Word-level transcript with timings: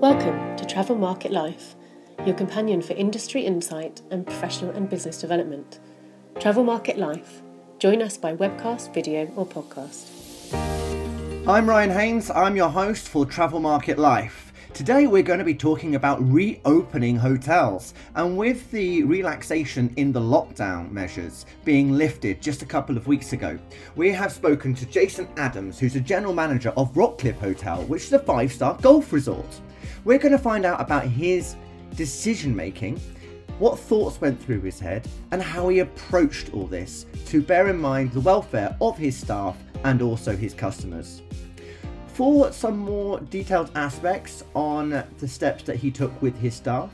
Welcome 0.00 0.56
to 0.56 0.64
Travel 0.64 0.94
Market 0.94 1.32
Life, 1.32 1.74
your 2.24 2.36
companion 2.36 2.80
for 2.80 2.92
industry 2.92 3.40
insight 3.40 4.00
and 4.12 4.24
professional 4.24 4.70
and 4.70 4.88
business 4.88 5.20
development. 5.20 5.80
Travel 6.38 6.62
Market 6.62 6.98
Life. 6.98 7.42
Join 7.80 8.00
us 8.00 8.16
by 8.16 8.36
webcast, 8.36 8.94
video, 8.94 9.26
or 9.34 9.44
podcast. 9.44 10.06
I'm 11.48 11.68
Ryan 11.68 11.90
Haynes, 11.90 12.30
I'm 12.30 12.54
your 12.54 12.68
host 12.68 13.08
for 13.08 13.26
Travel 13.26 13.58
Market 13.58 13.98
Life. 13.98 14.52
Today 14.72 15.08
we're 15.08 15.24
going 15.24 15.40
to 15.40 15.44
be 15.44 15.56
talking 15.56 15.96
about 15.96 16.22
reopening 16.22 17.16
hotels 17.16 17.92
and 18.14 18.36
with 18.36 18.70
the 18.70 19.02
relaxation 19.02 19.92
in 19.96 20.12
the 20.12 20.20
lockdown 20.20 20.92
measures 20.92 21.44
being 21.64 21.90
lifted 21.90 22.40
just 22.40 22.62
a 22.62 22.66
couple 22.66 22.96
of 22.96 23.08
weeks 23.08 23.32
ago, 23.32 23.58
we 23.96 24.12
have 24.12 24.30
spoken 24.30 24.76
to 24.76 24.86
Jason 24.86 25.26
Adams, 25.36 25.76
who's 25.76 25.96
a 25.96 26.00
general 26.00 26.34
manager 26.34 26.72
of 26.76 26.94
Rockliffe 26.94 27.40
Hotel, 27.40 27.82
which 27.86 28.04
is 28.04 28.12
a 28.12 28.20
five 28.20 28.52
star 28.52 28.78
golf 28.80 29.12
resort. 29.12 29.60
We're 30.04 30.18
going 30.18 30.32
to 30.32 30.38
find 30.38 30.64
out 30.64 30.80
about 30.80 31.04
his 31.04 31.56
decision 31.94 32.54
making, 32.54 33.00
what 33.58 33.78
thoughts 33.78 34.20
went 34.20 34.40
through 34.40 34.60
his 34.60 34.78
head, 34.78 35.08
and 35.32 35.42
how 35.42 35.68
he 35.68 35.80
approached 35.80 36.52
all 36.54 36.66
this 36.66 37.06
to 37.26 37.42
bear 37.42 37.68
in 37.68 37.78
mind 37.78 38.12
the 38.12 38.20
welfare 38.20 38.76
of 38.80 38.96
his 38.96 39.16
staff 39.16 39.56
and 39.84 40.02
also 40.02 40.36
his 40.36 40.54
customers. 40.54 41.22
For 42.06 42.52
some 42.52 42.78
more 42.78 43.20
detailed 43.20 43.70
aspects 43.74 44.44
on 44.54 45.04
the 45.18 45.28
steps 45.28 45.62
that 45.64 45.76
he 45.76 45.90
took 45.90 46.20
with 46.20 46.36
his 46.38 46.54
staff, 46.54 46.90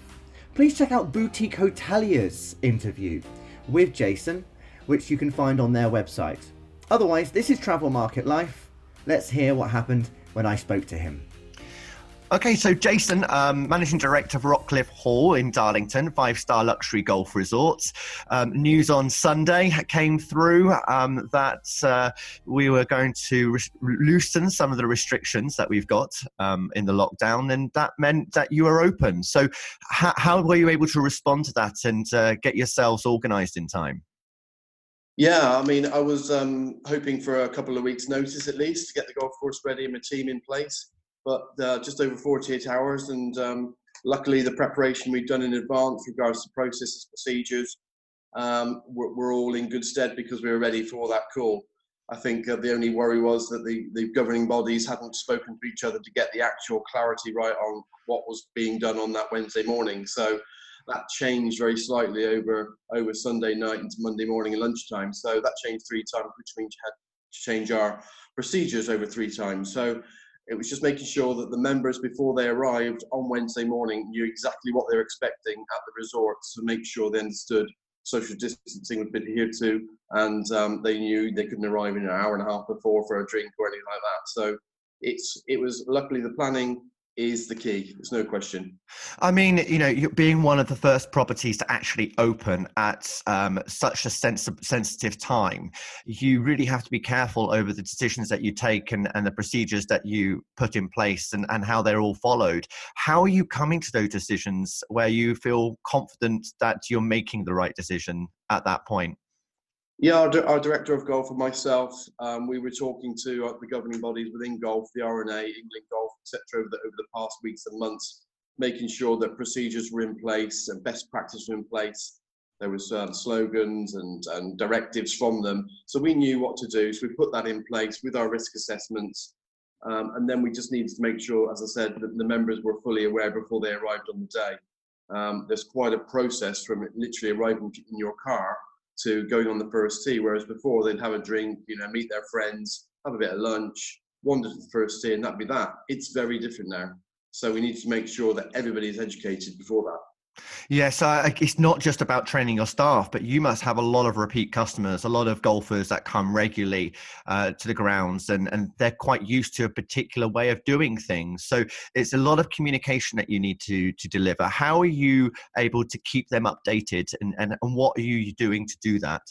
please 0.55 0.77
check 0.77 0.93
out 0.93 1.13
Boutique 1.13 1.57
Hotelier's 1.57 2.57
interview 2.63 3.23
with 3.69 3.95
Jason, 3.95 4.45
which 4.87 5.11
you 5.11 5.17
can 5.17 5.31
find 5.31 5.61
on 5.61 5.73
their 5.73 5.89
website. 5.89 6.45
Otherwise, 6.91 7.31
this 7.31 7.49
is 7.49 7.59
Travel 7.59 7.89
Market 7.89 8.27
Life. 8.27 8.71
Let's 9.07 9.31
hear 9.31 9.55
what 9.55 9.71
happened 9.71 10.11
when 10.35 10.45
I 10.47 10.57
spoke 10.57 10.87
to 10.87 10.99
him. 10.99 11.27
Okay, 12.35 12.57
so 12.57 12.75
Jason, 12.75 13.25
um, 13.29 13.69
managing 13.69 13.97
director 13.97 14.39
of 14.39 14.43
Rockliffe 14.43 14.89
Hall 14.89 15.35
in 15.35 15.53
Darlington, 15.53 16.11
five-star 16.11 16.65
luxury 16.65 17.01
golf 17.01 17.37
resorts. 17.37 17.93
Um, 18.29 18.51
news 18.61 18.91
on 18.91 19.09
Sunday 19.09 19.71
came 19.87 20.19
through 20.19 20.75
um, 20.89 21.29
that 21.31 21.65
uh, 21.85 22.11
we 22.45 22.71
were 22.71 22.87
going 22.87 23.15
to 23.29 23.53
re- 23.53 23.97
loosen 24.01 24.51
some 24.51 24.73
of 24.73 24.79
the 24.79 24.87
restrictions 24.87 25.55
that 25.55 25.71
we've 25.71 25.87
got 25.87 26.11
um, 26.41 26.73
in 26.75 26.85
the 26.87 26.93
lockdown, 26.93 27.53
and 27.53 27.71
that 27.75 27.93
meant 28.01 28.33
that 28.33 28.51
you 28.51 28.65
were 28.65 28.83
open. 28.83 29.23
So, 29.23 29.47
how 29.91 30.43
were 30.43 30.57
you 30.57 30.69
able 30.71 30.89
to 30.89 31.01
respond 31.01 31.45
to 31.45 31.53
that 31.53 31.85
and 31.85 32.13
uh, 32.13 32.35
get 32.43 32.57
yourselves 32.57 33.07
organised 33.07 33.57
in 33.57 33.69
time? 33.69 34.03
Yeah, 35.17 35.57
I 35.57 35.63
mean, 35.65 35.87
I 35.87 36.01
was 36.01 36.33
um, 36.33 36.81
hoping 36.85 37.21
for 37.21 37.45
a 37.45 37.49
couple 37.49 37.79
of 37.79 37.85
weeks' 37.85 38.09
notice 38.09 38.49
at 38.49 38.57
least 38.57 38.89
to 38.89 38.95
get 38.95 39.07
the 39.07 39.15
golf 39.15 39.31
course 39.39 39.61
ready 39.65 39.85
and 39.85 39.93
my 39.93 40.01
team 40.03 40.29
in 40.29 40.41
place 40.41 40.91
but 41.25 41.43
uh, 41.61 41.79
just 41.79 42.01
over 42.01 42.17
48 42.17 42.67
hours. 42.67 43.09
And 43.09 43.37
um, 43.39 43.75
luckily, 44.05 44.43
the 44.43 44.53
preparation 44.53 45.13
we've 45.13 45.27
done 45.27 45.43
in 45.43 45.55
advance, 45.55 46.05
regards 46.07 46.43
to 46.45 46.51
processes, 46.55 47.09
procedures, 47.11 47.77
um, 48.37 48.83
we're, 48.89 49.15
we're, 49.15 49.33
all 49.33 49.55
in 49.55 49.69
good 49.69 49.85
stead 49.85 50.17
because 50.17 50.43
we 50.43 50.51
were 50.51 50.59
ready 50.59 50.83
for 50.83 51.09
that 51.09 51.23
call. 51.33 51.65
I 52.11 52.17
think 52.17 52.49
uh, 52.49 52.57
the 52.57 52.73
only 52.73 52.91
worry 52.91 53.21
was 53.21 53.49
that 53.49 53.65
the, 53.65 53.87
the 53.95 54.13
governing 54.13 54.47
bodies 54.47 54.87
hadn't 54.87 55.15
spoken 55.15 55.55
to 55.55 55.69
each 55.69 55.85
other 55.85 55.99
to 55.99 56.11
get 56.13 56.33
the 56.33 56.43
actual 56.43 56.81
clarity 56.81 57.33
right 57.35 57.55
on 57.55 57.83
what 58.07 58.25
was 58.27 58.49
being 58.55 58.79
done 58.79 58.99
on 58.99 59.13
that 59.13 59.31
Wednesday 59.33 59.63
morning. 59.63 60.05
So 60.05 60.41
that 60.89 61.09
changed 61.09 61.59
very 61.59 61.79
slightly 61.79 62.27
over 62.27 62.77
over 62.95 63.15
Sunday 63.15 63.55
night 63.55 63.81
into 63.81 63.97
Monday 64.01 64.27
morning 64.27 64.53
and 64.53 64.63
lunchtime. 64.63 65.13
So 65.13 65.41
that 65.41 65.55
changed 65.65 65.87
three 65.89 66.05
times, 66.15 66.31
which 66.37 66.53
means 66.59 66.75
you 66.75 66.83
had 66.85 66.91
to 66.91 67.41
change 67.41 67.71
our 67.71 68.03
procedures 68.35 68.89
over 68.89 69.07
three 69.07 69.31
times. 69.31 69.73
So 69.73 70.03
it 70.47 70.55
was 70.55 70.69
just 70.69 70.83
making 70.83 71.07
sure 71.07 71.35
that 71.35 71.51
the 71.51 71.59
members, 71.59 71.99
before 71.99 72.35
they 72.35 72.49
arrived 72.49 73.05
on 73.13 73.29
Wednesday 73.29 73.65
morning, 73.65 74.11
knew 74.11 74.25
exactly 74.25 74.73
what 74.73 74.87
they 74.91 74.97
were 74.97 75.03
expecting 75.03 75.55
at 75.55 75.81
the 75.87 75.93
resort 75.97 76.37
to 76.55 76.63
make 76.63 76.85
sure 76.85 77.11
they 77.11 77.21
understood 77.21 77.67
social 78.03 78.37
distancing 78.37 78.99
would 78.99 79.13
be 79.13 79.21
adhered 79.21 79.53
to, 79.59 79.89
and 80.11 80.51
um, 80.53 80.83
they 80.83 80.99
knew 80.99 81.31
they 81.31 81.47
couldn't 81.47 81.65
arrive 81.65 81.97
in 81.97 82.05
an 82.05 82.11
hour 82.11 82.37
and 82.37 82.47
a 82.47 82.51
half 82.51 82.67
before 82.69 83.07
for 83.07 83.21
a 83.21 83.27
drink 83.27 83.51
or 83.59 83.69
anything 83.69 83.85
like 83.87 84.01
that. 84.03 84.29
So 84.29 84.59
it's 85.01 85.43
it 85.49 85.61
was 85.61 85.85
luckily 85.89 86.21
the 86.21 86.31
planning 86.31 86.83
is 87.17 87.49
the 87.49 87.55
key. 87.55 87.95
There's 87.97 88.13
no 88.13 88.25
question. 88.25 88.79
I 89.21 89.31
mean, 89.31 89.59
you 89.69 89.79
know, 89.79 90.09
being 90.15 90.43
one 90.43 90.59
of 90.59 90.67
the 90.67 90.77
first 90.77 91.13
properties 91.13 91.57
to 91.59 91.73
actually 91.73 92.13
open 92.19 92.67
at 92.77 93.11
um, 93.27 93.61
such 93.67 94.05
a 94.07 94.11
sens- 94.11 94.49
sensitive 94.63 95.19
time, 95.19 95.71
you 96.07 96.43
really 96.43 96.65
have 96.65 96.83
to 96.83 96.91
be 96.91 97.01
careful 97.01 97.53
over 97.53 97.73
the 97.73 97.83
decisions 97.83 98.29
that 98.29 98.43
you 98.43 98.53
take 98.53 98.93
and, 98.93 99.11
and 99.15 99.27
the 99.27 99.31
procedures 99.31 99.87
that 99.87 100.05
you 100.05 100.45
put 100.57 100.77
in 100.77 100.89
place 100.89 101.33
and, 101.33 101.47
and 101.51 101.65
how 101.65 101.83
they're 101.83 102.01
all 102.01 102.17
followed. 102.17 102.67
How 102.97 103.23
are 103.23 103.29
you 103.29 103.45
coming 103.45 103.81
to 103.81 103.93
those 103.93 104.09
decisions 104.09 104.83
where 104.89 105.09
you 105.09 105.35
feel 105.37 105.79
confident 105.87 106.47
that 106.61 106.79
you're 106.91 107.01
making 107.01 107.45
the 107.45 107.55
right 107.55 107.75
decision 107.77 108.27
at 108.51 108.65
that 108.65 108.87
point? 108.87 109.17
Yeah, 109.99 110.19
our, 110.19 110.47
our, 110.47 110.59
director 110.59 110.93
of 110.93 111.07
golf 111.07 111.31
and 111.31 111.39
myself, 111.39 111.95
um, 112.19 112.49
we 112.49 112.59
were 112.59 112.71
talking 112.71 113.17
to 113.23 113.47
uh, 113.47 113.53
the 113.61 113.67
governing 113.69 114.01
bodies 114.01 114.33
within 114.33 114.59
golf, 114.59 114.89
the 114.95 115.03
R&A, 115.03 115.23
England 115.23 115.85
Golf, 115.91 116.13
etc., 116.21 116.61
over 116.61 116.69
the, 116.71 116.79
over 116.79 116.95
the 116.97 117.07
past 117.15 117.37
weeks 117.45 117.67
and 117.67 117.79
months, 117.79 118.27
making 118.59 118.89
sure 118.89 119.17
that 119.19 119.37
procedures 119.37 119.93
were 119.93 120.03
in 120.03 120.17
place 120.19 120.69
and 120.69 120.83
best 120.83 121.11
practice 121.13 121.47
were 121.49 121.55
in 121.55 121.65
place. 121.65 122.19
There 122.59 122.71
was 122.71 122.91
um, 122.91 123.15
slogans 123.15 123.95
and, 123.95 124.23
and 124.33 124.59
directives 124.59 125.15
from 125.15 125.43
them, 125.43 125.69
so 125.87 126.01
we 126.01 126.15
knew 126.15 126.41
what 126.41 126.57
to 126.59 126.67
do. 126.67 126.93
So 126.93 127.07
we 127.07 127.15
put 127.15 127.33
that 127.33 127.47
in 127.47 127.65
place 127.65 128.01
with 128.03 128.17
our 128.17 128.29
risk 128.29 128.57
assessments, 128.57 129.35
um, 129.87 130.13
and 130.17 130.29
then 130.29 130.43
we 130.43 130.51
just 130.51 130.73
needed 130.73 130.95
to 130.97 131.03
make 131.03 131.21
sure, 131.21 131.53
as 131.53 131.63
I 131.63 131.67
said, 131.67 131.95
that 132.01 132.17
the 132.17 132.25
members 132.25 132.63
were 132.63 132.81
fully 132.83 133.05
aware 133.05 133.31
before 133.31 133.61
they 133.61 133.73
arrived 133.73 134.09
on 134.13 134.21
the 134.21 134.27
day. 134.27 134.57
Um, 135.11 135.47
there's 135.47 135.65
quite 135.65 135.93
a 135.93 135.99
process 135.99 136.65
from 136.65 136.89
literally 136.97 137.37
arriving 137.37 137.73
in 137.93 137.99
your 137.99 138.15
car 138.15 138.57
to 139.03 139.27
going 139.29 139.49
on 139.49 139.59
the 139.59 139.71
first 139.71 140.05
tee. 140.05 140.21
Whereas 140.21 140.45
before 140.45 140.85
they'd 140.85 141.01
have 141.01 141.15
a 141.15 141.19
drink, 141.19 141.59
you 141.67 141.77
know, 141.77 141.89
meet 141.89 142.09
their 142.11 142.25
friends, 142.31 142.89
have 143.05 143.15
a 143.15 143.19
bit 143.19 143.31
of 143.31 143.41
lunch, 143.41 144.01
wander 144.23 144.49
to 144.49 144.55
the 144.55 144.69
first 144.73 145.03
tee, 145.03 145.15
and 145.15 145.25
that'd 145.25 145.39
be 145.39 145.45
that. 145.47 145.75
It's 145.89 146.13
very 146.13 146.39
different 146.39 146.71
now. 146.71 146.93
So 147.31 147.53
we 147.53 147.61
need 147.61 147.77
to 147.81 147.89
make 147.89 148.07
sure 148.07 148.33
that 148.35 148.49
everybody 148.55 148.89
is 148.89 149.01
educated 149.01 149.59
before 149.59 149.83
that. 149.85 149.99
Yes, 150.69 151.03
uh, 151.03 151.31
it's 151.41 151.59
not 151.59 151.81
just 151.81 152.01
about 152.01 152.27
training 152.27 152.57
your 152.57 152.67
staff, 152.67 153.11
but 153.11 153.23
you 153.23 153.41
must 153.41 153.63
have 153.63 153.79
a 153.79 153.83
lot 153.83 154.07
of 154.07 154.17
repeat 154.17 154.53
customers, 154.53 155.05
a 155.05 155.09
lot 155.09 155.29
of 155.29 155.43
golfers 155.43 155.89
that 155.89 156.05
come 156.05 156.35
regularly 156.35 156.95
uh, 157.27 157.53
to 157.53 157.69
the 157.69 157.75
grounds, 157.75 158.29
and, 158.31 158.49
and 158.53 158.71
they're 158.79 158.91
quite 158.91 159.23
used 159.23 159.55
to 159.57 159.65
a 159.65 159.69
particular 159.69 160.29
way 160.29 160.51
of 160.51 160.63
doing 160.65 160.97
things. 160.97 161.45
So 161.45 161.65
it's 161.95 162.13
a 162.13 162.19
lot 162.19 162.39
of 162.39 162.49
communication 162.51 163.17
that 163.17 163.29
you 163.29 163.39
need 163.41 163.61
to 163.63 163.93
to 163.93 164.09
deliver. 164.09 164.45
How 164.45 164.81
are 164.81 164.87
you 164.87 165.31
able 165.57 165.85
to 165.85 165.99
keep 165.99 166.29
them 166.29 166.45
updated, 166.45 167.13
and, 167.21 167.35
and, 167.39 167.57
and 167.61 167.77
what 167.77 167.97
are 167.99 168.03
you 168.03 168.33
doing 168.33 168.67
to 168.67 168.77
do 168.83 168.99
that? 169.01 169.23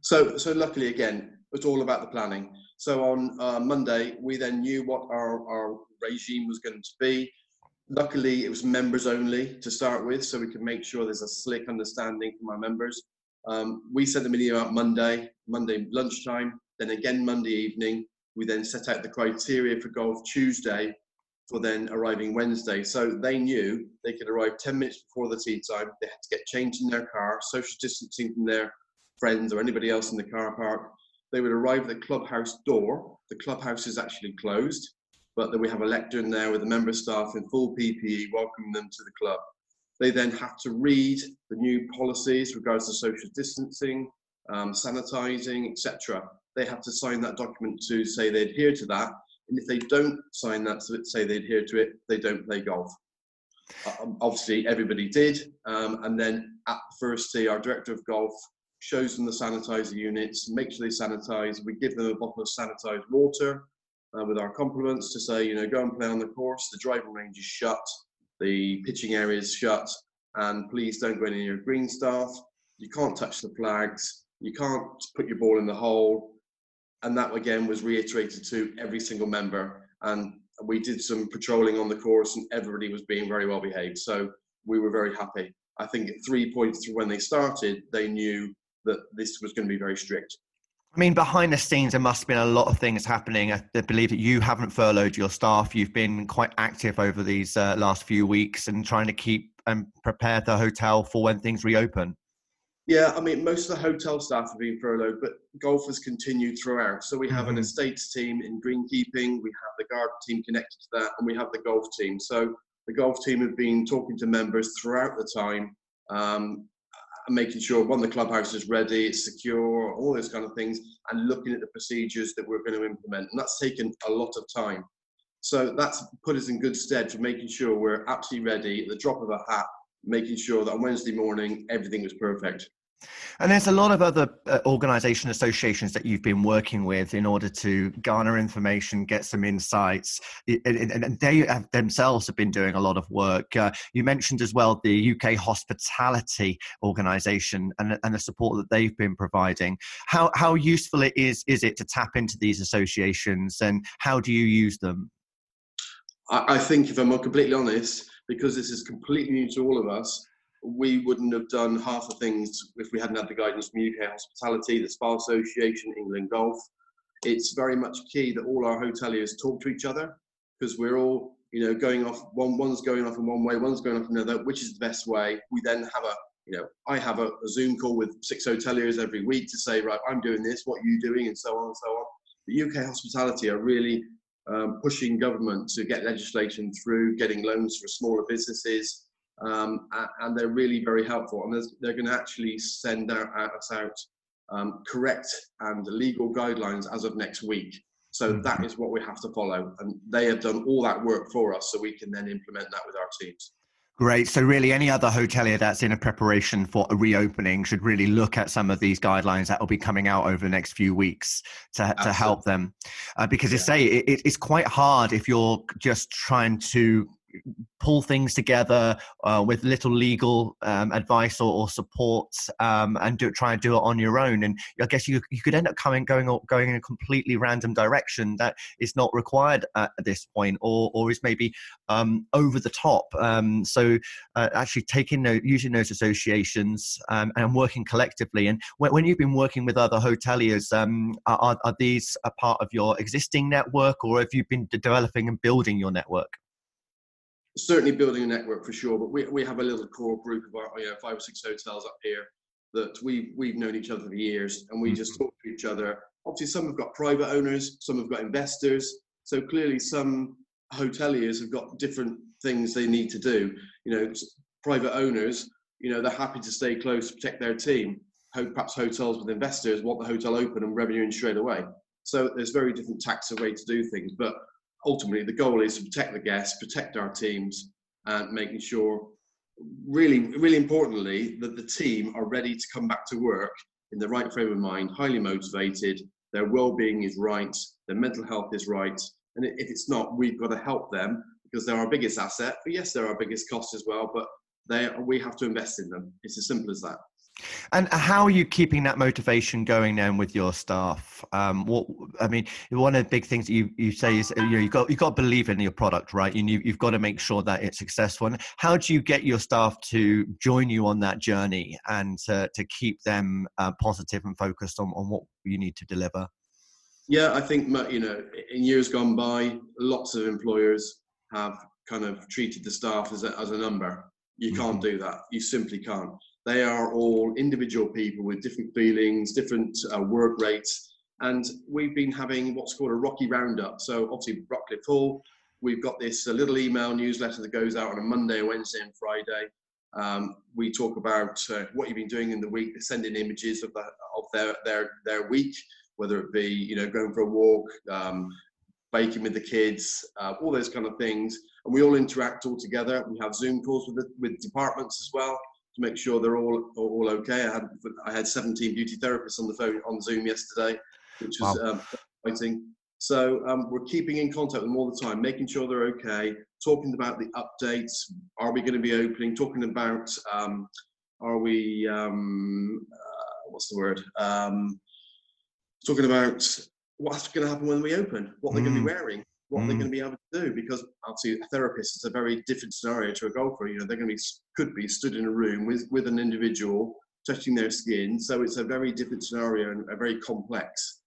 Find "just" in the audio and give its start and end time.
215.78-216.10, 254.96-255.18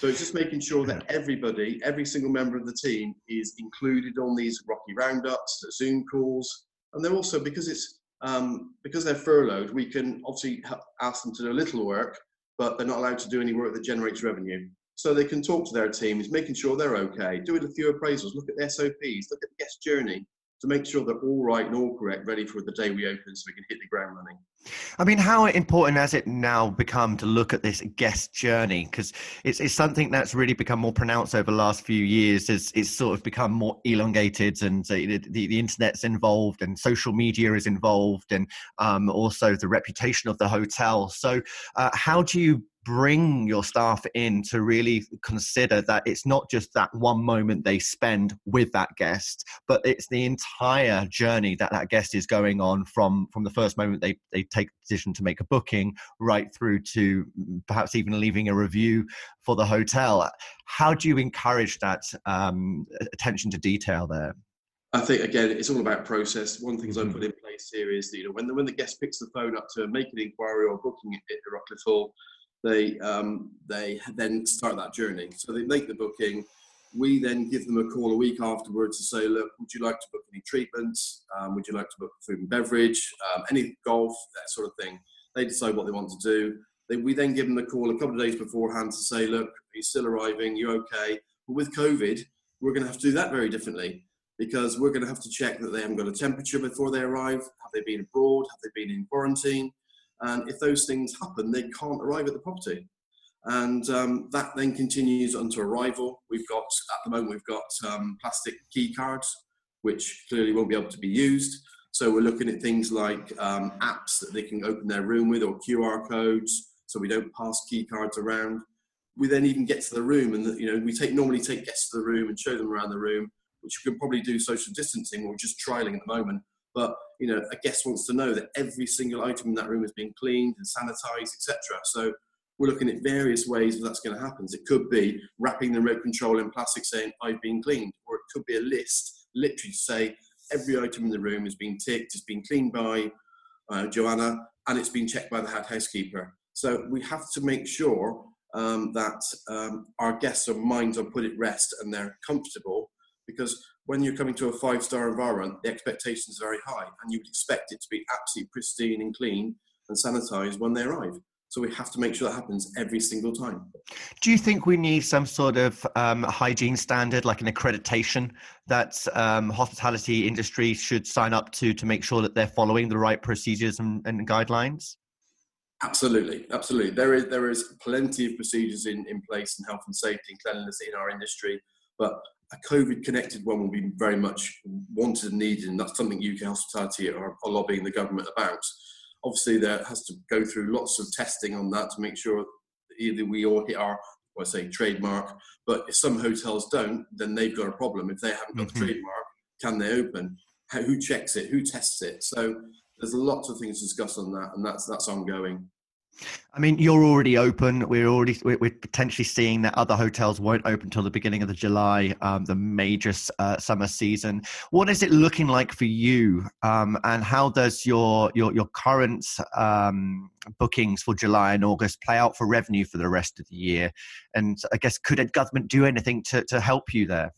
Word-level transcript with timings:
So 0.00 0.08
it's 0.08 0.18
just 0.18 0.34
making 0.34 0.60
sure 0.60 0.84
that 0.86 1.04
everybody, 1.08 1.80
every 1.82 2.04
single 2.04 2.30
member 2.30 2.58
of 2.58 2.66
the 2.66 2.74
team, 2.74 3.14
is 3.28 3.54
included 3.58 4.18
on 4.18 4.36
these 4.36 4.62
Rocky 4.68 4.92
roundups, 4.94 5.60
the 5.62 5.72
Zoom 5.72 6.04
calls, 6.10 6.66
and 6.92 7.02
they're 7.04 7.14
also 7.14 7.40
because 7.40 7.68
it's 7.68 8.00
um, 8.22 8.74
because 8.82 9.04
they're 9.04 9.14
furloughed, 9.14 9.70
we 9.70 9.86
can 9.86 10.22
obviously 10.26 10.62
ask 11.02 11.22
them 11.22 11.34
to 11.34 11.42
do 11.44 11.52
a 11.52 11.52
little 11.52 11.86
work, 11.86 12.18
but 12.56 12.78
they're 12.78 12.86
not 12.86 12.98
allowed 12.98 13.18
to 13.18 13.28
do 13.28 13.40
any 13.40 13.52
work 13.52 13.74
that 13.74 13.84
generates 13.84 14.22
revenue 14.22 14.68
so 14.96 15.12
they 15.12 15.24
can 15.24 15.42
talk 15.42 15.66
to 15.66 15.74
their 15.74 15.90
teams, 15.90 16.30
making 16.30 16.54
sure 16.54 16.76
they're 16.76 16.96
okay, 16.96 17.38
doing 17.44 17.64
a 17.64 17.70
few 17.70 17.92
appraisals, 17.92 18.34
look 18.34 18.48
at 18.48 18.56
the 18.56 18.68
SOPs, 18.68 19.30
look 19.30 19.40
at 19.42 19.50
the 19.50 19.64
guest 19.64 19.82
journey 19.82 20.26
to 20.60 20.66
make 20.66 20.86
sure 20.86 21.04
they're 21.04 21.20
all 21.20 21.44
right 21.44 21.66
and 21.66 21.76
all 21.76 21.96
correct, 21.98 22.26
ready 22.26 22.46
for 22.46 22.62
the 22.62 22.72
day 22.72 22.90
we 22.90 23.06
open 23.06 23.36
so 23.36 23.44
we 23.46 23.52
can 23.52 23.64
hit 23.68 23.78
the 23.78 23.88
ground 23.88 24.16
running. 24.16 24.38
I 24.98 25.04
mean, 25.04 25.18
how 25.18 25.46
important 25.46 25.98
has 25.98 26.14
it 26.14 26.26
now 26.26 26.70
become 26.70 27.16
to 27.18 27.26
look 27.26 27.52
at 27.52 27.62
this 27.62 27.82
guest 27.96 28.34
journey? 28.34 28.84
Because 28.84 29.12
it's, 29.44 29.60
it's 29.60 29.74
something 29.74 30.10
that's 30.10 30.34
really 30.34 30.54
become 30.54 30.80
more 30.80 30.92
pronounced 30.92 31.34
over 31.34 31.50
the 31.50 31.56
last 31.56 31.82
few 31.82 32.04
years. 32.04 32.48
It's, 32.48 32.72
it's 32.74 32.90
sort 32.90 33.14
of 33.16 33.22
become 33.22 33.52
more 33.52 33.80
elongated, 33.84 34.62
and 34.62 34.84
the, 34.86 35.18
the, 35.18 35.46
the 35.46 35.58
internet's 35.58 36.04
involved, 36.04 36.62
and 36.62 36.78
social 36.78 37.12
media 37.12 37.54
is 37.54 37.66
involved, 37.66 38.32
and 38.32 38.48
um, 38.78 39.08
also 39.10 39.56
the 39.56 39.68
reputation 39.68 40.30
of 40.30 40.38
the 40.38 40.48
hotel. 40.48 41.08
So, 41.08 41.40
uh, 41.76 41.90
how 41.94 42.22
do 42.22 42.40
you 42.40 42.62
bring 42.86 43.48
your 43.48 43.64
staff 43.64 44.06
in 44.14 44.42
to 44.44 44.62
really 44.62 45.04
consider 45.24 45.82
that 45.82 46.04
it's 46.06 46.24
not 46.24 46.48
just 46.48 46.72
that 46.72 46.88
one 46.94 47.22
moment 47.22 47.64
they 47.64 47.80
spend 47.80 48.32
with 48.46 48.70
that 48.70 48.88
guest 48.96 49.44
but 49.66 49.80
it's 49.84 50.06
the 50.08 50.24
entire 50.24 51.04
journey 51.08 51.56
that 51.56 51.72
that 51.72 51.88
guest 51.88 52.14
is 52.14 52.28
going 52.28 52.60
on 52.60 52.84
from 52.84 53.26
from 53.32 53.42
the 53.42 53.50
first 53.50 53.76
moment 53.76 54.00
they 54.00 54.16
they 54.32 54.44
take 54.56 54.68
the 54.68 54.74
decision 54.82 55.12
to 55.12 55.22
make 55.22 55.40
a 55.40 55.44
booking 55.44 55.94
right 56.20 56.54
through 56.54 56.80
to 56.80 57.26
perhaps 57.66 57.94
even 57.94 58.18
leaving 58.18 58.48
a 58.48 58.54
review 58.54 59.06
for 59.44 59.56
the 59.56 59.64
hotel 59.64 60.30
how 60.64 60.94
do 60.94 61.08
you 61.08 61.18
encourage 61.18 61.78
that 61.78 62.02
um, 62.26 62.86
attention 63.12 63.50
to 63.50 63.58
detail 63.58 64.06
there 64.06 64.34
I 64.92 65.00
think 65.00 65.22
again, 65.22 65.50
it's 65.50 65.68
all 65.68 65.80
about 65.80 66.06
process. 66.06 66.60
One 66.60 66.78
thing 66.78 66.90
mm-hmm. 66.90 67.10
I 67.10 67.12
put 67.12 67.24
in 67.24 67.32
place 67.42 67.68
here 67.70 67.90
is 67.90 68.10
that, 68.10 68.18
you 68.18 68.24
know 68.24 68.30
when 68.30 68.46
the 68.46 68.54
when 68.54 68.64
the 68.64 68.72
guest 68.72 68.98
picks 68.98 69.18
the 69.18 69.26
phone 69.34 69.56
up 69.56 69.66
to 69.74 69.86
make 69.88 70.06
an 70.12 70.18
inquiry 70.18 70.66
or 70.66 70.78
booking 70.78 71.14
at 71.14 71.38
Rockliffe 71.52 71.82
Hall, 71.84 72.14
they 72.64 72.98
um, 73.00 73.50
they 73.68 74.00
then 74.14 74.46
start 74.46 74.76
that 74.76 74.94
journey. 74.94 75.28
So 75.36 75.52
they 75.52 75.64
make 75.64 75.86
the 75.86 75.94
booking. 75.94 76.44
We 76.94 77.18
then 77.18 77.50
give 77.50 77.66
them 77.66 77.78
a 77.78 77.84
call 77.84 78.12
a 78.12 78.16
week 78.16 78.40
afterwards 78.40 78.98
to 78.98 79.04
say, 79.04 79.28
look, 79.28 79.50
would 79.58 79.72
you 79.72 79.84
like 79.84 79.98
to 79.98 80.06
book 80.12 80.22
any 80.32 80.42
treatments? 80.46 81.24
Um, 81.38 81.54
would 81.54 81.66
you 81.66 81.74
like 81.74 81.88
to 81.88 81.96
book 81.98 82.12
food 82.26 82.38
and 82.38 82.48
beverage? 82.48 83.12
Um, 83.34 83.44
any 83.50 83.76
golf, 83.84 84.12
that 84.34 84.50
sort 84.50 84.66
of 84.66 84.72
thing. 84.80 84.98
They 85.34 85.44
decide 85.44 85.76
what 85.76 85.86
they 85.86 85.92
want 85.92 86.10
to 86.10 86.28
do. 86.28 86.58
They, 86.88 86.96
we 86.96 87.14
then 87.14 87.34
give 87.34 87.48
them 87.48 87.58
a 87.58 87.66
call 87.66 87.90
a 87.90 87.98
couple 87.98 88.14
of 88.14 88.20
days 88.20 88.36
beforehand 88.36 88.92
to 88.92 88.96
say, 88.96 89.26
look, 89.26 89.48
are 89.48 89.74
you 89.76 89.82
still 89.82 90.06
arriving? 90.06 90.56
you're 90.56 90.76
okay? 90.76 91.18
But 91.46 91.54
with 91.54 91.76
COVID, 91.76 92.20
we're 92.60 92.72
going 92.72 92.82
to 92.82 92.88
have 92.88 92.98
to 92.98 93.08
do 93.08 93.12
that 93.12 93.30
very 93.30 93.48
differently 93.48 94.04
because 94.38 94.78
we're 94.78 94.90
going 94.90 95.02
to 95.02 95.08
have 95.08 95.20
to 95.22 95.30
check 95.30 95.58
that 95.60 95.72
they 95.72 95.80
haven't 95.80 95.96
got 95.96 96.08
a 96.08 96.12
temperature 96.12 96.58
before 96.58 96.90
they 96.90 97.00
arrive. 97.00 97.40
Have 97.40 97.72
they 97.72 97.82
been 97.86 98.00
abroad? 98.00 98.46
Have 98.50 98.60
they 98.62 98.82
been 98.82 98.94
in 98.94 99.06
quarantine? 99.10 99.72
And 100.20 100.48
if 100.48 100.58
those 100.58 100.86
things 100.86 101.14
happen, 101.20 101.50
they 101.50 101.68
can't 101.78 102.02
arrive 102.02 102.26
at 102.26 102.32
the 102.32 102.38
property. 102.38 102.88
And 103.46 103.88
um, 103.90 104.28
that 104.32 104.56
then 104.56 104.74
continues 104.74 105.34
onto 105.34 105.60
arrival. 105.60 106.22
We've 106.30 106.46
got, 106.48 106.64
at 106.64 106.98
the 107.04 107.10
moment, 107.10 107.30
we've 107.30 107.44
got 107.44 107.62
um, 107.88 108.16
plastic 108.20 108.54
key 108.72 108.92
cards, 108.92 109.34
which 109.82 110.24
clearly 110.28 110.52
won't 110.52 110.68
be 110.68 110.74
able 110.74 110.90
to 110.90 110.98
be 110.98 111.08
used. 111.08 111.62
So 111.92 112.10
we're 112.10 112.20
looking 112.20 112.48
at 112.48 112.60
things 112.60 112.90
like 112.90 113.32
um, 113.38 113.72
apps 113.80 114.18
that 114.20 114.32
they 114.32 114.42
can 114.42 114.64
open 114.64 114.88
their 114.88 115.02
room 115.02 115.28
with 115.28 115.42
or 115.42 115.58
QR 115.66 116.08
codes 116.08 116.72
so 116.86 116.98
we 116.98 117.08
don't 117.08 117.32
pass 117.34 117.64
key 117.70 117.86
cards 117.86 118.18
around. 118.18 118.60
We 119.16 119.28
then 119.28 119.46
even 119.46 119.64
get 119.64 119.80
to 119.82 119.94
the 119.94 120.02
room 120.02 120.34
and, 120.34 120.58
you 120.60 120.66
know, 120.66 120.84
we 120.84 120.92
take 120.92 121.14
normally 121.14 121.40
take 121.40 121.64
guests 121.64 121.90
to 121.90 121.98
the 121.98 122.04
room 122.04 122.28
and 122.28 122.38
show 122.38 122.58
them 122.58 122.70
around 122.70 122.90
the 122.90 122.98
room, 122.98 123.30
which 123.62 123.80
we 123.84 123.90
can 123.90 123.98
probably 123.98 124.20
do 124.20 124.38
social 124.38 124.72
distancing 124.74 125.24
or 125.24 125.36
just 125.36 125.56
trialing 125.58 125.94
at 125.94 126.00
the 126.06 126.14
moment. 126.14 126.42
But 126.74 126.94
you 127.18 127.26
know, 127.26 127.42
a 127.50 127.56
guest 127.62 127.86
wants 127.86 128.06
to 128.06 128.12
know 128.12 128.34
that 128.34 128.48
every 128.56 128.86
single 128.86 129.24
item 129.24 129.48
in 129.48 129.54
that 129.54 129.68
room 129.68 129.82
has 129.82 129.92
been 129.92 130.12
cleaned 130.18 130.54
and 130.58 130.66
sanitized, 130.66 131.34
etc. 131.34 131.56
So 131.84 132.12
we're 132.58 132.68
looking 132.68 132.88
at 132.88 133.02
various 133.02 133.46
ways 133.46 133.78
that 133.78 133.86
that's 133.86 134.00
going 134.00 134.16
to 134.16 134.22
happen. 134.22 134.46
It 134.50 134.66
could 134.66 134.88
be 134.88 135.20
wrapping 135.38 135.72
the 135.72 135.80
remote 135.80 136.02
control 136.02 136.38
in 136.38 136.50
plastic 136.50 136.84
saying, 136.84 137.12
I've 137.22 137.40
been 137.42 137.62
cleaned, 137.62 137.92
or 138.06 138.16
it 138.16 138.22
could 138.32 138.44
be 138.46 138.56
a 138.56 138.60
list, 138.60 139.28
literally 139.34 139.72
to 139.72 139.78
say, 139.78 140.16
every 140.52 140.78
item 140.78 141.04
in 141.04 141.10
the 141.10 141.20
room 141.20 141.44
has 141.44 141.56
been 141.56 141.76
ticked, 141.76 142.14
it's 142.14 142.24
been 142.24 142.42
cleaned 142.46 142.72
by 142.72 143.10
uh, 143.70 143.86
Joanna, 143.88 144.38
and 144.68 144.78
it's 144.78 144.88
been 144.88 145.08
checked 145.08 145.30
by 145.30 145.40
the 145.40 145.48
head 145.48 145.66
housekeeper. 145.66 146.34
So 146.52 146.86
we 146.90 147.02
have 147.02 147.30
to 147.34 147.40
make 147.40 147.66
sure 147.66 148.24
um, 148.54 148.92
that 148.94 149.20
um, 149.48 149.86
our 149.98 150.18
guests' 150.18 150.48
minds 150.48 150.96
are 150.96 151.04
put 151.04 151.24
at 151.24 151.36
rest 151.36 151.74
and 151.80 151.92
they're 151.92 152.16
comfortable 152.26 152.90
because 153.26 153.62
when 153.86 154.02
you're 154.02 154.16
coming 154.16 154.34
to 154.34 154.48
a 154.48 154.52
five 154.52 154.82
star 154.82 155.08
environment, 155.08 155.54
the 155.62 155.70
expectations 155.70 156.40
are 156.40 156.46
very 156.46 156.58
high, 156.66 156.84
and 156.84 157.12
you 157.12 157.18
would 157.18 157.28
expect 157.28 157.72
it 157.72 157.80
to 157.80 157.88
be 157.90 158.04
absolutely 158.12 158.50
pristine 158.52 159.00
and 159.00 159.14
clean 159.14 159.56
and 159.88 159.98
sanitized 159.98 160.58
when 160.58 160.72
they 160.72 160.82
arrive. 160.82 161.12
So 161.56 161.62
we 161.62 161.72
have 161.72 161.90
to 161.92 161.98
make 161.98 162.14
sure 162.14 162.28
that 162.28 162.34
happens 162.34 162.70
every 162.76 163.00
single 163.00 163.32
time. 163.32 163.72
Do 164.20 164.30
you 164.30 164.36
think 164.36 164.66
we 164.66 164.76
need 164.76 165.00
some 165.00 165.24
sort 165.24 165.56
of 165.56 165.86
um, 165.96 166.22
hygiene 166.22 166.76
standard, 166.76 167.24
like 167.24 167.40
an 167.40 167.46
accreditation, 167.46 168.32
that 168.66 168.94
um, 169.14 169.48
hospitality 169.48 170.28
industry 170.28 170.74
should 170.74 171.06
sign 171.06 171.32
up 171.32 171.50
to 171.52 171.72
to 171.72 171.86
make 171.86 172.04
sure 172.04 172.20
that 172.20 172.34
they're 172.34 172.46
following 172.46 172.90
the 172.90 172.98
right 172.98 173.22
procedures 173.22 173.78
and, 173.78 174.06
and 174.06 174.28
guidelines? 174.28 174.96
Absolutely, 175.82 176.44
absolutely. 176.50 176.90
There 176.90 177.14
is 177.14 177.24
there 177.28 177.48
is 177.48 177.72
plenty 177.80 178.26
of 178.26 178.36
procedures 178.36 178.84
in, 178.84 179.06
in 179.08 179.22
place 179.22 179.58
in 179.58 179.64
health 179.64 179.80
and 179.86 179.96
safety 179.96 180.28
and 180.28 180.38
cleanliness 180.42 180.80
in 180.86 180.94
our 180.94 181.08
industry, 181.08 181.58
but 181.98 182.20
a 182.52 182.56
COVID 182.68 183.02
connected 183.02 183.46
one 183.46 183.60
will 183.60 183.70
be 183.70 183.92
very 183.96 184.16
much 184.16 184.60
wanted 184.92 185.30
and 185.30 185.38
needed, 185.38 185.70
and 185.70 185.80
that's 185.80 185.96
something 185.96 186.18
UK 186.18 186.46
hospitality 186.46 187.08
are, 187.08 187.34
are, 187.42 187.50
lobbying 187.50 187.82
the 187.82 187.90
government 187.90 188.28
about. 188.36 188.60
Obviously, 189.26 189.58
there 189.58 189.82
has 189.84 190.04
to 190.04 190.14
go 190.30 190.44
through 190.44 190.72
lots 190.72 191.00
of 191.00 191.10
testing 191.12 191.56
on 191.56 191.68
that 191.70 191.90
to 191.90 192.00
make 192.00 192.16
sure 192.16 192.44
either 192.98 193.24
we 193.24 193.44
all 193.44 193.66
hit 193.66 193.76
our, 193.76 193.98
I 194.40 194.44
say 194.44 194.68
trademark, 194.68 195.36
but 195.66 195.84
if 195.88 195.96
some 195.96 196.20
hotels 196.20 196.68
don't, 196.70 197.04
then 197.12 197.34
they've 197.34 197.56
got 197.56 197.68
a 197.68 197.72
problem. 197.72 198.08
If 198.08 198.20
they 198.20 198.30
haven't 198.30 198.56
got 198.56 198.68
mm-hmm. 198.68 198.78
the 198.80 198.86
trademark, 198.86 199.24
can 199.60 199.78
they 199.78 200.00
open? 200.00 200.36
How, 200.68 200.82
who 200.82 201.00
checks 201.00 201.34
it? 201.34 201.50
Who 201.50 201.62
tests 201.62 202.02
it? 202.02 202.22
So 202.22 202.54
there's 202.98 203.14
lots 203.14 203.50
of 203.50 203.58
things 203.58 203.80
to 203.80 203.86
discuss 203.86 204.16
on 204.16 204.30
that, 204.32 204.52
and 204.54 204.64
that's 204.64 204.86
that's 204.86 205.08
ongoing. 205.08 205.68
I 206.54 206.58
mean, 206.58 206.78
you're 206.78 207.04
already 207.04 207.36
open. 207.36 207.86
We're 207.86 208.06
already 208.06 208.38
we're, 208.42 208.70
potentially 208.70 209.24
seeing 209.24 209.60
that 209.62 209.76
other 209.76 209.94
hotels 209.94 210.40
won't 210.40 210.64
open 210.64 210.86
until 210.86 211.02
the 211.02 211.10
beginning 211.10 211.42
of 211.42 211.48
the 211.48 211.54
July, 211.54 212.14
um, 212.22 212.44
the 212.46 212.54
major 212.54 213.12
uh, 213.38 213.58
summer 213.58 213.86
season. 213.86 214.42
What 214.70 214.88
is 214.88 215.02
it 215.02 215.10
looking 215.10 215.48
like 215.48 215.72
for 215.72 215.84
you, 215.84 216.46
um, 216.62 216.96
and 217.04 217.22
how 217.22 217.50
does 217.50 217.84
your 217.84 218.30
your 218.34 218.54
your 218.54 218.66
current 218.74 219.26
um, 219.54 220.30
bookings 220.58 221.02
for 221.02 221.14
July 221.14 221.54
and 221.54 221.64
August 221.64 222.00
play 222.00 222.16
out 222.16 222.36
for 222.36 222.46
revenue 222.46 222.86
for 222.86 222.96
the 222.96 223.08
rest 223.08 223.38
of 223.38 223.46
the 223.48 223.56
year? 223.56 223.90
And 224.34 224.56
I 224.72 224.78
guess 224.78 224.96
could 224.96 225.20
a 225.20 225.26
government 225.26 225.68
do 225.68 225.84
anything 225.84 226.22
to 226.28 226.42
to 226.44 226.60
help 226.60 226.94
you 226.94 227.06
there? 227.06 227.32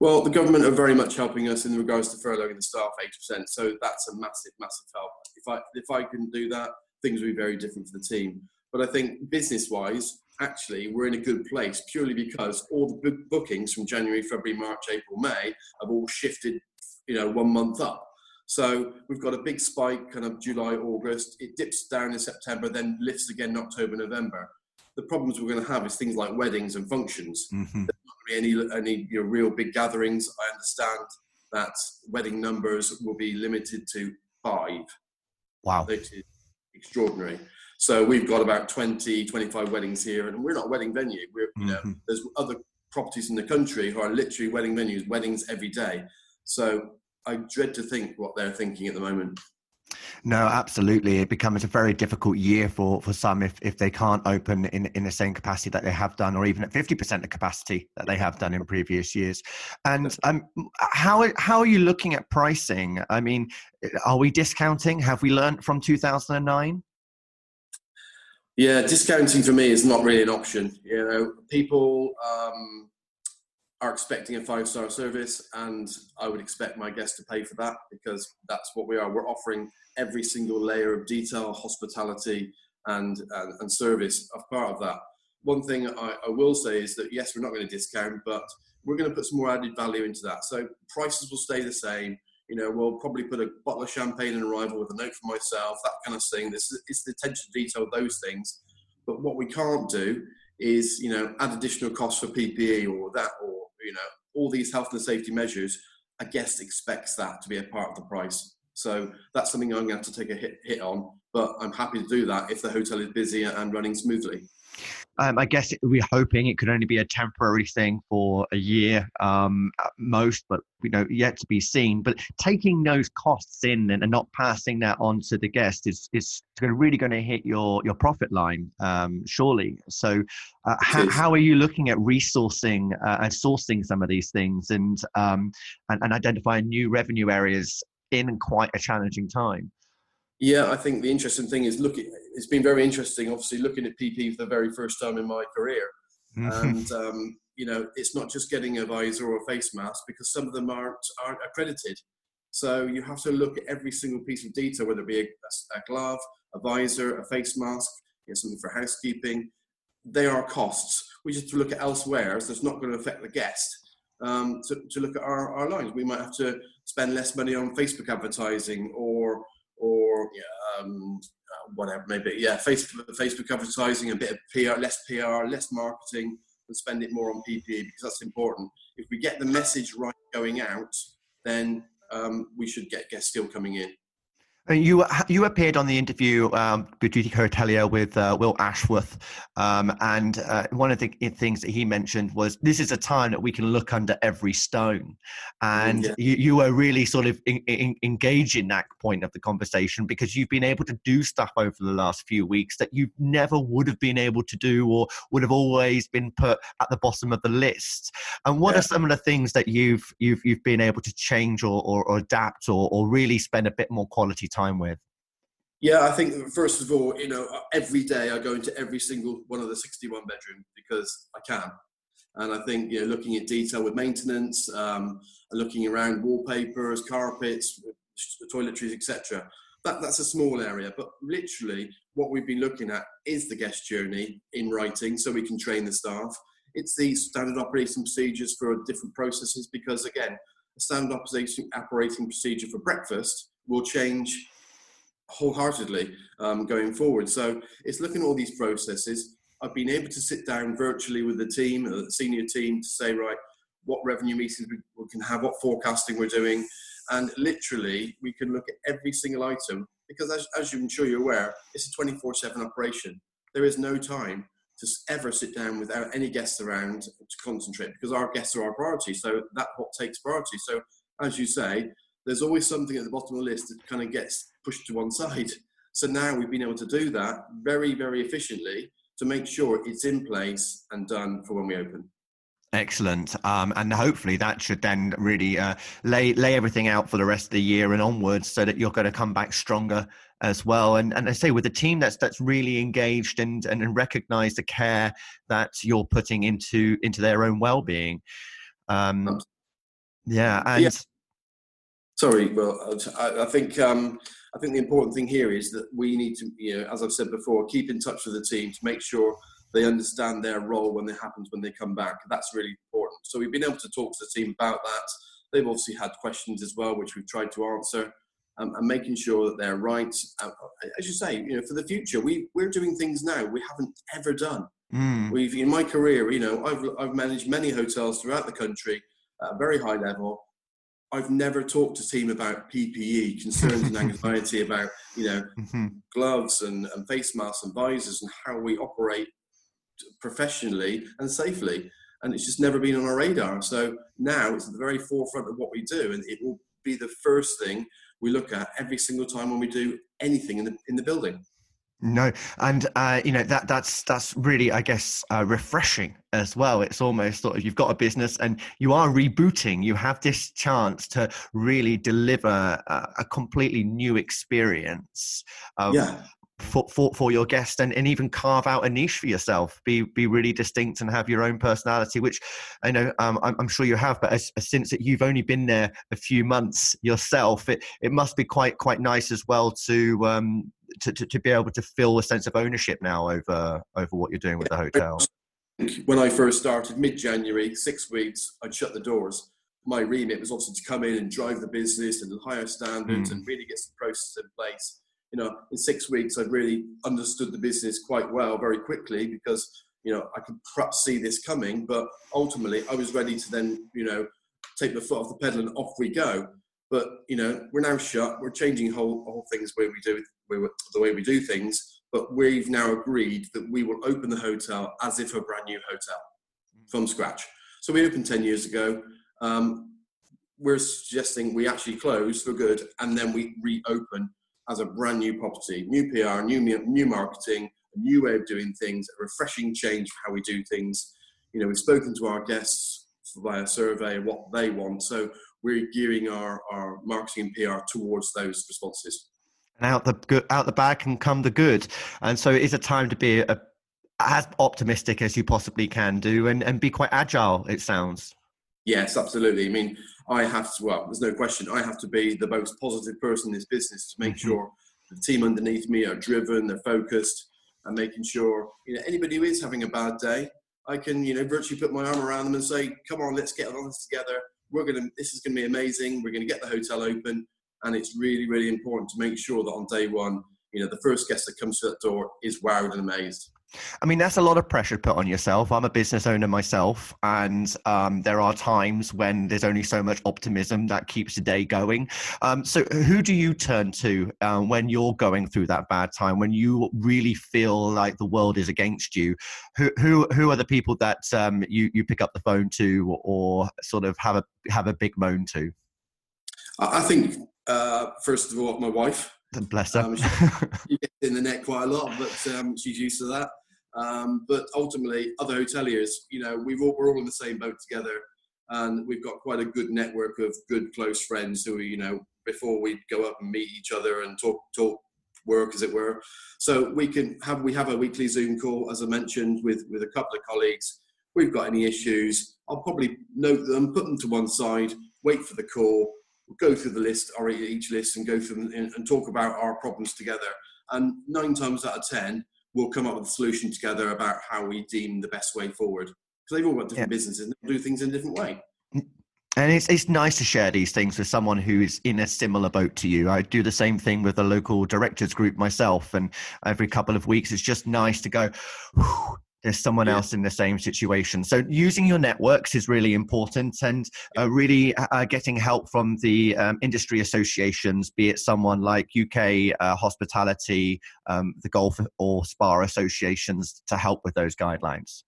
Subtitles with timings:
[0.00, 3.12] Well, the government are very much helping us in regards to furloughing the staff eighty
[3.16, 3.48] percent.
[3.48, 5.10] So that's a massive, massive help.
[5.36, 6.70] If I if I can do that
[7.02, 8.42] things will be very different for the team.
[8.72, 13.24] But I think business wise, actually, we're in a good place purely because all the
[13.30, 16.60] bookings from January, February, March, April, May have all shifted,
[17.06, 18.08] you know, one month up.
[18.46, 21.36] So we've got a big spike kind of July, August.
[21.40, 24.50] It dips down in September, then lifts again in October, November.
[24.96, 27.48] The problems we're going to have is things like weddings and functions.
[27.52, 27.84] Mm-hmm.
[27.86, 30.28] There's not any any you know, real big gatherings.
[30.38, 31.06] I understand
[31.52, 31.74] that
[32.10, 34.84] wedding numbers will be limited to five.
[35.64, 35.84] Wow.
[35.86, 36.24] Which is
[36.82, 37.38] extraordinary.
[37.78, 41.26] So we've got about 20, 25 weddings here, and we're not a wedding venue.
[41.34, 41.92] We're, you know, mm-hmm.
[42.06, 42.56] there's other
[42.90, 46.04] properties in the country who are literally wedding venues, weddings every day.
[46.44, 46.90] So
[47.26, 49.38] I dread to think what they're thinking at the moment.
[50.24, 51.18] No, absolutely.
[51.18, 54.86] It becomes a very difficult year for, for some if, if they can't open in,
[54.94, 58.06] in the same capacity that they have done, or even at 50% of capacity that
[58.06, 59.42] they have done in previous years.
[59.84, 60.44] And um,
[60.78, 63.02] how, how are you looking at pricing?
[63.10, 63.48] I mean,
[64.06, 65.00] are we discounting?
[65.00, 66.82] Have we learned from 2009?
[68.56, 70.78] Yeah, discounting for me is not really an option.
[70.84, 72.90] You know, people um,
[73.80, 75.88] are expecting a five star service, and
[76.18, 79.10] I would expect my guests to pay for that because that's what we are.
[79.10, 82.52] We're offering every single layer of detail, hospitality,
[82.86, 84.96] and and, and service as part of that.
[85.44, 88.44] One thing I, I will say is that yes, we're not going to discount, but
[88.84, 90.44] we're going to put some more added value into that.
[90.44, 92.16] So prices will stay the same.
[92.48, 95.32] You know, we'll probably put a bottle of champagne in arrival with a note for
[95.32, 96.50] myself, that kind of thing.
[96.50, 98.62] This is it's the attention to detail, those things.
[99.06, 100.24] But what we can't do
[100.58, 103.52] is, you know, add additional costs for PPE or that, or
[103.84, 104.00] you know,
[104.34, 105.78] all these health and safety measures.
[106.20, 108.54] A guest expects that to be a part of the price.
[108.74, 111.10] So that's something I'm going to have to take a hit, hit on.
[111.32, 114.42] But I'm happy to do that if the hotel is busy and running smoothly.
[115.18, 119.06] Um, I guess we're hoping it could only be a temporary thing for a year
[119.20, 122.02] um, at most, but you know, yet to be seen.
[122.02, 126.08] But taking those costs in and, and not passing that on to the guest is
[126.14, 129.78] is really going to hit your your profit line, um, surely.
[129.90, 130.22] So,
[130.64, 134.70] uh, how, how are you looking at resourcing uh, and sourcing some of these things
[134.70, 135.52] and, um,
[135.90, 137.82] and and identifying new revenue areas
[138.12, 139.70] in quite a challenging time?
[140.40, 142.10] Yeah, I think the interesting thing is looking.
[142.34, 145.44] It's been very interesting, obviously, looking at PP for the very first time in my
[145.56, 145.88] career,
[146.36, 146.68] mm-hmm.
[146.68, 150.32] and um, you know, it's not just getting a visor or a face mask because
[150.32, 151.96] some of them aren't aren't accredited.
[152.50, 155.24] So you have to look at every single piece of detail, whether it be a,
[155.76, 156.18] a glove,
[156.54, 157.90] a visor, a face mask,
[158.26, 159.50] you know, something for housekeeping.
[160.04, 161.08] They are costs.
[161.24, 163.68] We just have to look at elsewhere, so it's not going to affect the guest.
[164.20, 167.54] Um, to, to look at our, our lines, we might have to spend less money
[167.54, 169.42] on Facebook advertising or
[169.76, 170.30] or
[170.78, 175.72] um, uh, whatever maybe yeah Facebook Facebook advertising a bit of PR less PR less
[175.72, 178.70] marketing and spend it more on PPE because that's important.
[178.96, 180.94] If we get the message right going out
[181.44, 183.90] then um, we should get guests still coming in
[184.70, 189.18] you you appeared on the interview um, Boutique Hotelier with uh, Will Ashworth,
[189.56, 193.32] um, and uh, one of the things that he mentioned was this is a time
[193.32, 195.16] that we can look under every stone,
[195.62, 196.14] and yeah.
[196.16, 200.06] you, you were really sort of in, in, engaged in that point of the conversation
[200.06, 203.58] because you've been able to do stuff over the last few weeks that you never
[203.58, 207.32] would have been able to do or would have always been put at the bottom
[207.32, 208.12] of the list.
[208.44, 208.78] And what yeah.
[208.78, 212.04] are some of the things that you've you've you've been able to change or, or,
[212.04, 214.98] or adapt or, or really spend a bit more quality time with?
[215.82, 219.40] Yeah, I think first of all, you know, every day I go into every single
[219.48, 221.70] one of the 61 bedrooms because I can.
[222.36, 227.82] And I think, you know, looking at detail with maintenance, um, looking around wallpapers, carpets,
[228.54, 229.48] toiletries, etc.
[229.84, 233.86] That, that's a small area, but literally what we've been looking at is the guest
[233.86, 236.34] journey in writing so we can train the staff.
[236.74, 240.36] It's the standard operating procedures for different processes because, again,
[240.78, 244.48] a standard operating, operating procedure for breakfast will change
[245.28, 247.28] wholeheartedly um, going forward.
[247.28, 249.36] So it's looking at all these processes.
[249.62, 253.12] I've been able to sit down virtually with the team, the senior team, to say,
[253.12, 253.36] right,
[253.84, 256.66] what revenue meetings we can have, what forecasting we're doing,
[257.10, 261.22] and literally we can look at every single item because, as, as I'm sure you're
[261.22, 263.20] aware, it's a 24/7 operation.
[263.54, 264.46] There is no time
[264.78, 268.74] to ever sit down without any guests around to concentrate because our guests are our
[268.74, 269.14] priority.
[269.14, 270.58] So that's what takes priority.
[270.58, 270.80] So,
[271.20, 271.90] as you say,
[272.26, 274.94] there's always something at the bottom of the list that kind of gets pushed to
[274.94, 275.50] one side.
[275.92, 280.04] So now we've been able to do that very, very efficiently to make sure it's
[280.04, 282.08] in place and done for when we open.
[282.74, 287.24] Excellent, um, and hopefully that should then really uh, lay lay everything out for the
[287.24, 290.06] rest of the year and onwards, so that you're going to come back stronger
[290.40, 290.96] as well.
[290.96, 294.54] And and I say with a team that's that's really engaged and and, and recognise
[294.54, 295.12] the care
[295.50, 298.22] that you're putting into into their own well being.
[298.88, 299.38] Um,
[300.24, 300.82] yeah, and.
[300.84, 300.90] Yeah
[302.22, 302.78] Sorry, well,
[303.18, 304.20] I, I think um,
[304.54, 307.10] I think the important thing here is that we need to, you know, as I've
[307.10, 309.36] said before, keep in touch with the team to make sure
[309.74, 312.14] they understand their role when it happens when they come back.
[312.30, 313.18] That's really important.
[313.24, 315.02] So we've been able to talk to the team about that.
[315.52, 318.14] They've obviously had questions as well, which we've tried to answer,
[318.58, 320.14] um, and making sure that they're right.
[320.40, 320.50] Uh,
[321.00, 323.98] as you say, you know, for the future, we we're doing things now we haven't
[324.14, 324.68] ever done.
[324.94, 325.32] Mm.
[325.32, 329.02] We've in my career, you know, I've I've managed many hotels throughout the country
[329.42, 330.40] at a very high level
[331.12, 335.86] I've never talked to team about PPE, concerns and anxiety about, you know, mm-hmm.
[336.14, 339.28] gloves and, and face masks and visors and how we operate
[340.20, 341.90] professionally and safely.
[342.22, 343.60] And it's just never been on our radar.
[343.62, 346.12] So now it's at the very forefront of what we do.
[346.12, 347.86] And it will be the first thing
[348.20, 351.44] we look at every single time when we do anything in the in the building.
[352.02, 356.82] No, and uh, you know that that's that's really, I guess, uh, refreshing as well.
[356.82, 359.84] It's almost sort of you've got a business and you are rebooting.
[359.84, 365.44] You have this chance to really deliver a, a completely new experience.
[365.78, 366.22] Um, yeah
[366.62, 369.80] for, for, for your guest and, and even carve out a niche for yourself.
[369.84, 372.40] Be be really distinct and have your own personality which
[372.82, 375.66] i know um, I'm, I'm, sure you have but as, as since you've only been
[375.66, 380.18] there a few months yourself it, it must be quite quite nice as well to
[380.24, 384.16] um to, to, to be able to feel a sense of ownership now over over
[384.16, 385.18] what you're doing with the hotel.
[386.06, 389.50] when i first started mid-january six weeks i'd shut the doors.
[389.84, 393.32] My remit was also to come in and drive the business and higher standards mm.
[393.32, 395.00] and really get some processes in place
[395.32, 399.84] you know, in six weeks, I'd really understood the business quite well very quickly because,
[400.04, 403.88] you know, I could perhaps see this coming, but ultimately I was ready to then,
[403.94, 404.26] you know,
[404.78, 406.48] take the foot off the pedal and off we go.
[406.90, 408.40] But, you know, we're now shut.
[408.40, 412.02] We're changing whole, whole things where we do the way we do things.
[412.12, 415.80] But we've now agreed that we will open the hotel as if a brand new
[415.88, 416.20] hotel
[416.88, 417.42] from scratch.
[417.80, 419.02] So we opened 10 years ago.
[419.40, 419.94] Um,
[420.58, 424.28] we're suggesting we actually close for good and then we reopen
[424.70, 428.72] as a brand new property, new PR, new new marketing, a new way of doing
[428.74, 431.14] things, a refreshing change for how we do things.
[431.52, 435.30] You know, we've spoken to our guests via survey what they want, so
[435.62, 439.28] we're gearing our, our marketing and PR towards those responses.
[439.78, 441.86] And out the good, out the bag can come the good,
[442.22, 443.60] and so it is a time to be a,
[444.20, 447.66] as optimistic as you possibly can do, and and be quite agile.
[447.68, 448.34] It sounds.
[448.84, 449.66] Yes, absolutely.
[449.66, 449.96] I mean,
[450.28, 453.50] I have to, well, there's no question, I have to be the most positive person
[453.50, 454.48] in this business to make mm-hmm.
[454.48, 454.70] sure
[455.10, 457.48] the team underneath me are driven, they're focused,
[457.84, 460.48] and making sure, you know, anybody who is having a bad day,
[460.88, 463.52] I can, you know, virtually put my arm around them and say, come on, let's
[463.52, 464.38] get on this together.
[464.70, 466.22] We're going to, this is going to be amazing.
[466.22, 467.46] We're going to get the hotel open.
[467.84, 470.42] And it's really, really important to make sure that on day one,
[470.72, 473.50] you know, the first guest that comes to that door is wowed and amazed.
[474.00, 475.72] I mean, that's a lot of pressure put on yourself.
[475.72, 480.20] I'm a business owner myself, and um, there are times when there's only so much
[480.24, 482.08] optimism that keeps the day going.
[482.42, 486.38] Um, so, who do you turn to uh, when you're going through that bad time,
[486.38, 489.36] when you really feel like the world is against you?
[489.76, 493.16] Who who, who are the people that um, you you pick up the phone to,
[493.22, 495.70] or sort of have a have a big moan to?
[496.78, 499.30] I think uh, first of all, my wife.
[499.68, 500.00] Bless her.
[500.00, 500.22] Um, she,
[500.88, 503.50] she gets in the net quite a lot, but um, she's used to that.
[503.94, 507.76] Um, but ultimately, other hoteliers, you know, we've all, we're all in the same boat
[507.86, 508.20] together,
[508.70, 512.80] and we've got quite a good network of good close friends who, you know, before
[512.80, 514.98] we go up and meet each other and talk talk
[515.46, 516.22] work, as it were.
[516.58, 520.02] So we can have we have a weekly Zoom call, as I mentioned, with with
[520.02, 521.00] a couple of colleagues.
[521.34, 525.54] We've got any issues, I'll probably note them, put them to one side, wait for
[525.56, 526.12] the call,
[526.60, 530.12] go through the list or each list and go through and talk about our problems
[530.14, 530.40] together.
[530.90, 534.66] And nine times out of ten, we'll come up with a solution together about how
[534.66, 536.06] we deem the best way forward.
[536.06, 537.16] Because they've all got different yeah.
[537.16, 538.62] businesses and do things in a different way.
[539.56, 542.96] And it's it's nice to share these things with someone who's in a similar boat
[542.96, 543.28] to you.
[543.28, 546.30] I do the same thing with the local directors group myself, and
[546.64, 548.50] every couple of weeks, it's just nice to go.
[549.62, 550.14] There's someone yeah.
[550.14, 551.44] else in the same situation.
[551.44, 554.06] So using your networks is really important, and
[554.38, 559.74] uh, really uh, getting help from the um, industry associations, be it someone like UK
[559.80, 565.22] uh, Hospitality, um, the Golf or Spa associations, to help with those guidelines.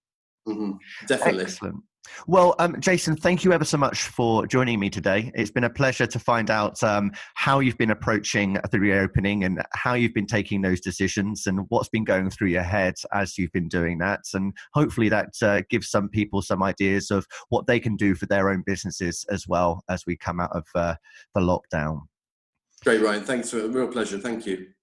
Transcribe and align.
Mm-hmm. 0.48 0.72
Definitely. 1.06 1.44
Excellent. 1.44 1.82
Well, 2.26 2.54
um, 2.58 2.80
Jason, 2.80 3.16
thank 3.16 3.44
you 3.44 3.52
ever 3.52 3.64
so 3.64 3.76
much 3.76 4.04
for 4.04 4.46
joining 4.46 4.80
me 4.80 4.90
today. 4.90 5.32
It's 5.34 5.50
been 5.50 5.64
a 5.64 5.70
pleasure 5.70 6.06
to 6.06 6.18
find 6.18 6.50
out 6.50 6.82
um, 6.82 7.12
how 7.34 7.60
you've 7.60 7.78
been 7.78 7.90
approaching 7.90 8.58
the 8.70 8.80
reopening 8.80 9.44
and 9.44 9.62
how 9.72 9.94
you've 9.94 10.14
been 10.14 10.26
taking 10.26 10.62
those 10.62 10.80
decisions 10.80 11.46
and 11.46 11.66
what's 11.68 11.88
been 11.88 12.04
going 12.04 12.30
through 12.30 12.48
your 12.48 12.62
head 12.62 12.94
as 13.12 13.38
you've 13.38 13.52
been 13.52 13.68
doing 13.68 13.98
that. 13.98 14.20
And 14.34 14.52
hopefully 14.72 15.08
that 15.08 15.34
uh, 15.42 15.62
gives 15.70 15.90
some 15.90 16.08
people 16.08 16.42
some 16.42 16.62
ideas 16.62 17.10
of 17.10 17.26
what 17.48 17.66
they 17.66 17.80
can 17.80 17.96
do 17.96 18.14
for 18.14 18.26
their 18.26 18.50
own 18.50 18.62
businesses 18.64 19.24
as 19.30 19.46
well 19.48 19.82
as 19.88 20.04
we 20.06 20.16
come 20.16 20.40
out 20.40 20.52
of 20.52 20.64
uh, 20.74 20.94
the 21.34 21.40
lockdown. 21.40 22.02
Great, 22.82 23.00
Ryan. 23.00 23.24
Thanks 23.24 23.50
for 23.50 23.64
a 23.64 23.68
real 23.68 23.88
pleasure. 23.88 24.18
Thank 24.18 24.46
you. 24.46 24.73